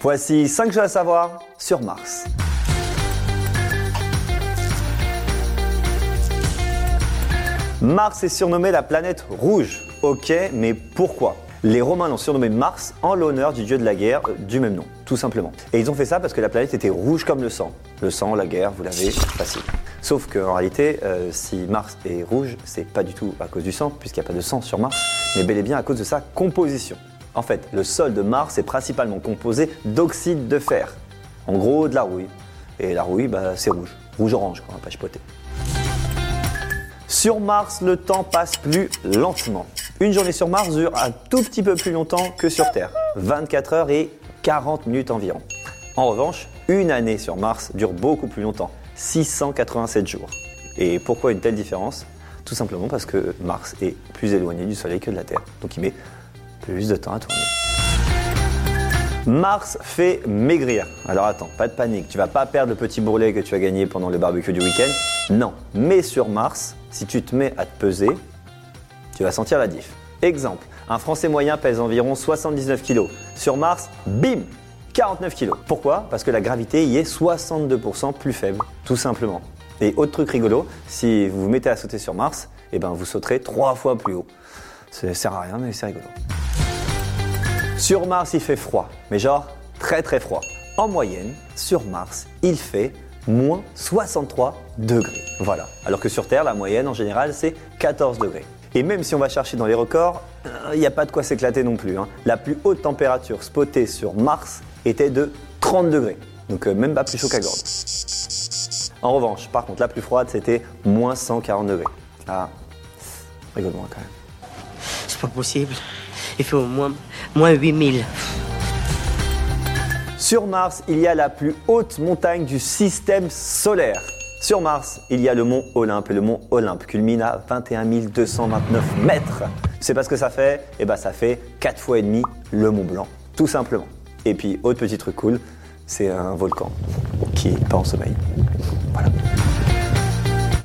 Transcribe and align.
Voici 0.00 0.46
5 0.46 0.66
choses 0.66 0.78
à 0.78 0.88
savoir 0.88 1.40
sur 1.58 1.80
Mars. 1.80 2.26
Mars 7.82 8.22
est 8.22 8.28
surnommé 8.28 8.70
la 8.70 8.84
planète 8.84 9.26
rouge. 9.28 9.82
Ok, 10.02 10.32
mais 10.52 10.72
pourquoi? 10.72 11.34
Les 11.64 11.80
Romains 11.80 12.06
l'ont 12.06 12.16
surnommé 12.16 12.48
Mars 12.48 12.94
en 13.02 13.16
l'honneur 13.16 13.52
du 13.52 13.64
dieu 13.64 13.76
de 13.76 13.84
la 13.84 13.96
guerre 13.96 14.20
euh, 14.28 14.34
du 14.38 14.60
même 14.60 14.76
nom, 14.76 14.84
tout 15.04 15.16
simplement. 15.16 15.50
Et 15.72 15.80
ils 15.80 15.90
ont 15.90 15.94
fait 15.94 16.04
ça 16.04 16.20
parce 16.20 16.32
que 16.32 16.40
la 16.40 16.48
planète 16.48 16.74
était 16.74 16.90
rouge 16.90 17.24
comme 17.24 17.42
le 17.42 17.50
sang. 17.50 17.72
Le 18.00 18.12
sang, 18.12 18.36
la 18.36 18.46
guerre, 18.46 18.70
vous 18.70 18.84
l'avez, 18.84 19.10
facile. 19.10 19.62
Sauf 20.00 20.28
qu'en 20.28 20.54
réalité, 20.54 21.00
euh, 21.02 21.30
si 21.32 21.56
Mars 21.56 21.98
est 22.06 22.22
rouge, 22.22 22.56
c'est 22.64 22.86
pas 22.86 23.02
du 23.02 23.14
tout 23.14 23.34
à 23.40 23.48
cause 23.48 23.64
du 23.64 23.72
sang, 23.72 23.90
puisqu'il 23.90 24.20
n'y 24.20 24.26
a 24.26 24.28
pas 24.28 24.34
de 24.34 24.42
sang 24.42 24.60
sur 24.60 24.78
Mars, 24.78 24.96
mais 25.34 25.42
bel 25.42 25.58
et 25.58 25.62
bien 25.64 25.76
à 25.76 25.82
cause 25.82 25.98
de 25.98 26.04
sa 26.04 26.20
composition. 26.20 26.96
En 27.38 27.42
fait, 27.42 27.68
le 27.72 27.84
sol 27.84 28.14
de 28.14 28.22
Mars 28.22 28.58
est 28.58 28.64
principalement 28.64 29.20
composé 29.20 29.70
d'oxyde 29.84 30.48
de 30.48 30.58
fer. 30.58 30.92
En 31.46 31.52
gros, 31.52 31.86
de 31.86 31.94
la 31.94 32.02
rouille. 32.02 32.26
Et 32.80 32.94
la 32.94 33.04
rouille, 33.04 33.28
bah, 33.28 33.52
c'est 33.54 33.70
rouge. 33.70 33.94
Rouge-orange, 34.18 34.64
on 34.68 34.72
va 34.72 34.78
pas 34.80 34.90
chipoter. 34.90 35.20
Sur 37.06 37.38
Mars, 37.38 37.80
le 37.80 37.96
temps 37.96 38.24
passe 38.24 38.56
plus 38.56 38.90
lentement. 39.04 39.66
Une 40.00 40.12
journée 40.12 40.32
sur 40.32 40.48
Mars 40.48 40.70
dure 40.70 40.90
un 40.96 41.12
tout 41.12 41.44
petit 41.44 41.62
peu 41.62 41.76
plus 41.76 41.92
longtemps 41.92 42.32
que 42.36 42.48
sur 42.48 42.68
Terre, 42.72 42.90
24 43.14 43.72
heures 43.72 43.90
et 43.90 44.10
40 44.42 44.88
minutes 44.88 45.12
environ. 45.12 45.40
En 45.94 46.08
revanche, 46.08 46.48
une 46.66 46.90
année 46.90 47.18
sur 47.18 47.36
Mars 47.36 47.70
dure 47.72 47.92
beaucoup 47.92 48.26
plus 48.26 48.42
longtemps, 48.42 48.72
687 48.96 50.08
jours. 50.08 50.28
Et 50.76 50.98
pourquoi 50.98 51.30
une 51.30 51.38
telle 51.38 51.54
différence? 51.54 52.04
Tout 52.44 52.56
simplement 52.56 52.88
parce 52.88 53.06
que 53.06 53.36
Mars 53.40 53.76
est 53.80 53.94
plus 54.14 54.32
éloigné 54.32 54.66
du 54.66 54.74
Soleil 54.74 54.98
que 54.98 55.12
de 55.12 55.16
la 55.16 55.22
Terre, 55.22 55.42
donc 55.62 55.76
il 55.76 55.82
met 55.82 55.94
plus 56.60 56.88
de 56.88 56.96
temps 56.96 57.14
à 57.14 57.18
tourner. 57.18 57.42
Mars 59.26 59.76
fait 59.82 60.20
maigrir. 60.26 60.86
Alors 61.06 61.26
attends, 61.26 61.50
pas 61.58 61.68
de 61.68 61.74
panique, 61.74 62.08
tu 62.08 62.16
vas 62.16 62.28
pas 62.28 62.46
perdre 62.46 62.70
le 62.70 62.76
petit 62.76 63.00
bourrelet 63.00 63.34
que 63.34 63.40
tu 63.40 63.54
as 63.54 63.58
gagné 63.58 63.86
pendant 63.86 64.08
le 64.08 64.16
barbecue 64.16 64.52
du 64.52 64.60
week-end. 64.60 64.90
Non, 65.34 65.52
mais 65.74 66.02
sur 66.02 66.28
Mars, 66.28 66.76
si 66.90 67.04
tu 67.04 67.22
te 67.22 67.34
mets 67.34 67.52
à 67.58 67.66
te 67.66 67.78
peser, 67.78 68.08
tu 69.16 69.24
vas 69.24 69.32
sentir 69.32 69.58
la 69.58 69.66
diff. 69.66 69.90
Exemple, 70.22 70.66
un 70.88 70.98
Français 70.98 71.28
moyen 71.28 71.58
pèse 71.58 71.78
environ 71.78 72.14
79 72.14 72.82
kg. 72.82 73.02
Sur 73.36 73.56
Mars, 73.56 73.90
bim 74.06 74.40
49 74.94 75.34
kg. 75.34 75.50
Pourquoi? 75.66 76.06
Parce 76.10 76.24
que 76.24 76.30
la 76.30 76.40
gravité 76.40 76.84
y 76.84 76.96
est 76.96 77.08
62% 77.08 78.14
plus 78.14 78.32
faible, 78.32 78.60
tout 78.84 78.96
simplement. 78.96 79.42
Et 79.80 79.94
autre 79.96 80.12
truc 80.12 80.30
rigolo, 80.30 80.66
si 80.86 81.28
vous 81.28 81.42
vous 81.42 81.48
mettez 81.48 81.68
à 81.68 81.76
sauter 81.76 81.98
sur 81.98 82.14
Mars, 82.14 82.48
eh 82.72 82.78
ben 82.78 82.90
vous 82.90 83.04
sauterez 83.04 83.40
trois 83.40 83.74
fois 83.74 83.96
plus 83.96 84.14
haut. 84.14 84.26
Ça 84.90 85.12
sert 85.14 85.34
à 85.34 85.42
rien, 85.42 85.58
mais 85.58 85.72
c'est 85.72 85.86
rigolo. 85.86 86.06
Sur 87.78 88.06
Mars, 88.06 88.34
il 88.34 88.40
fait 88.40 88.56
froid, 88.56 88.88
mais 89.10 89.18
genre 89.18 89.46
très 89.78 90.02
très 90.02 90.20
froid. 90.20 90.40
En 90.76 90.88
moyenne, 90.88 91.34
sur 91.56 91.84
Mars, 91.84 92.26
il 92.42 92.56
fait 92.56 92.92
moins 93.26 93.62
63 93.74 94.56
degrés. 94.78 95.22
Voilà. 95.40 95.68
Alors 95.86 96.00
que 96.00 96.08
sur 96.08 96.26
Terre, 96.26 96.44
la 96.44 96.54
moyenne 96.54 96.88
en 96.88 96.94
général, 96.94 97.32
c'est 97.34 97.54
14 97.78 98.18
degrés. 98.18 98.44
Et 98.74 98.82
même 98.82 99.02
si 99.02 99.14
on 99.14 99.18
va 99.18 99.28
chercher 99.28 99.56
dans 99.56 99.66
les 99.66 99.74
records, 99.74 100.22
euh, 100.46 100.70
il 100.74 100.80
n'y 100.80 100.86
a 100.86 100.90
pas 100.90 101.04
de 101.06 101.10
quoi 101.12 101.22
s'éclater 101.22 101.62
non 101.62 101.76
plus. 101.76 101.98
hein. 101.98 102.08
La 102.26 102.36
plus 102.36 102.58
haute 102.64 102.82
température 102.82 103.42
spotée 103.42 103.86
sur 103.86 104.12
Mars 104.14 104.60
était 104.84 105.10
de 105.10 105.32
30 105.60 105.90
degrés. 105.90 106.18
Donc 106.48 106.66
euh, 106.66 106.74
même 106.74 106.94
pas 106.94 107.04
plus 107.04 107.18
chaud 107.18 107.28
qu'à 107.28 107.40
Gordes. 107.40 107.56
En 109.02 109.12
revanche, 109.14 109.48
par 109.48 109.64
contre, 109.64 109.80
la 109.80 109.88
plus 109.88 110.02
froide, 110.02 110.28
c'était 110.30 110.62
moins 110.84 111.14
140 111.14 111.66
degrés. 111.68 111.84
Ah, 112.26 112.48
rigole-moi 113.54 113.86
quand 113.88 114.00
même. 114.00 114.08
C'est 115.06 115.20
pas 115.20 115.28
possible. 115.28 115.74
Il 116.38 116.44
fait 116.44 116.56
au 116.56 116.66
moins, 116.66 116.92
moins 117.34 117.50
8000. 117.52 118.04
Sur 120.18 120.46
Mars, 120.46 120.82
il 120.88 120.98
y 120.98 121.06
a 121.06 121.14
la 121.14 121.28
plus 121.28 121.54
haute 121.68 121.98
montagne 121.98 122.44
du 122.44 122.58
système 122.58 123.30
solaire. 123.30 124.00
Sur 124.40 124.60
Mars, 124.60 125.00
il 125.10 125.20
y 125.20 125.28
a 125.28 125.34
le 125.34 125.44
mont 125.44 125.64
Olympe 125.74 126.10
et 126.10 126.14
le 126.14 126.20
mont 126.20 126.40
Olympe 126.50 126.86
culmine 126.86 127.22
à 127.22 127.42
21 127.48 127.84
229 127.84 128.84
mètres. 129.04 129.42
C'est 129.80 129.94
pas 129.94 130.02
ce 130.02 130.08
que 130.08 130.16
ça 130.16 130.30
fait? 130.30 130.64
Eh 130.78 130.84
ben 130.84 130.96
ça 130.96 131.12
fait 131.12 131.40
4 131.60 131.78
fois 131.80 131.98
et 131.98 132.02
demi 132.02 132.22
le 132.50 132.70
Mont 132.70 132.84
Blanc, 132.84 133.06
tout 133.36 133.46
simplement. 133.46 133.86
Et 134.24 134.34
puis, 134.34 134.58
autre 134.62 134.80
petit 134.80 134.98
truc 134.98 135.16
cool, 135.16 135.40
c'est 135.86 136.08
un 136.08 136.34
volcan 136.34 136.70
qui 137.34 137.48
est 137.48 137.68
pas 137.68 137.76
en 137.76 137.84
sommeil. 137.84 138.12
Voilà. 138.92 139.08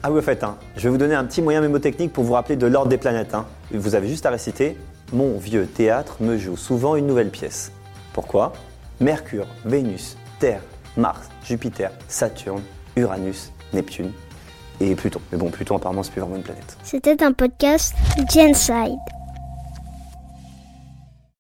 Ah 0.02 0.12
oui, 0.12 0.20
au 0.20 0.22
fait, 0.22 0.44
hein, 0.44 0.58
je 0.76 0.84
vais 0.84 0.90
vous 0.90 0.98
donner 0.98 1.16
un 1.16 1.24
petit 1.24 1.42
moyen 1.42 1.62
mémotechnique 1.62 2.12
pour 2.12 2.24
vous 2.24 2.34
rappeler 2.34 2.56
de 2.56 2.68
l'ordre 2.68 2.90
des 2.90 2.98
planètes. 2.98 3.34
hein. 3.34 3.46
Vous 3.72 3.96
avez 3.96 4.10
juste 4.10 4.26
à 4.26 4.32
réciter 4.32 4.78
Mon 5.14 5.38
vieux 5.38 5.68
théâtre 5.68 6.18
me 6.22 6.40
joue 6.40 6.58
souvent 6.58 6.96
une 6.96 7.06
nouvelle 7.06 7.30
pièce. 7.30 7.72
Pourquoi? 8.14 8.52
Mercure, 9.00 9.46
Vénus, 9.64 10.18
Terre, 10.40 10.62
Mars, 10.98 11.30
Jupiter, 11.46 11.92
Saturne, 12.08 12.64
Uranus, 12.96 13.52
Neptune 13.74 14.12
et 14.82 14.96
Pluton. 14.96 15.22
Mais 15.32 15.38
bon, 15.38 15.52
Pluton 15.52 15.78
apparemment 15.78 16.02
c'est 16.02 16.12
plus 16.12 16.22
vraiment 16.22 16.38
une 16.38 16.42
planète. 16.42 16.78
C'était 16.82 17.24
un 17.24 17.32
podcast 17.32 17.94
Genside. 18.34 18.98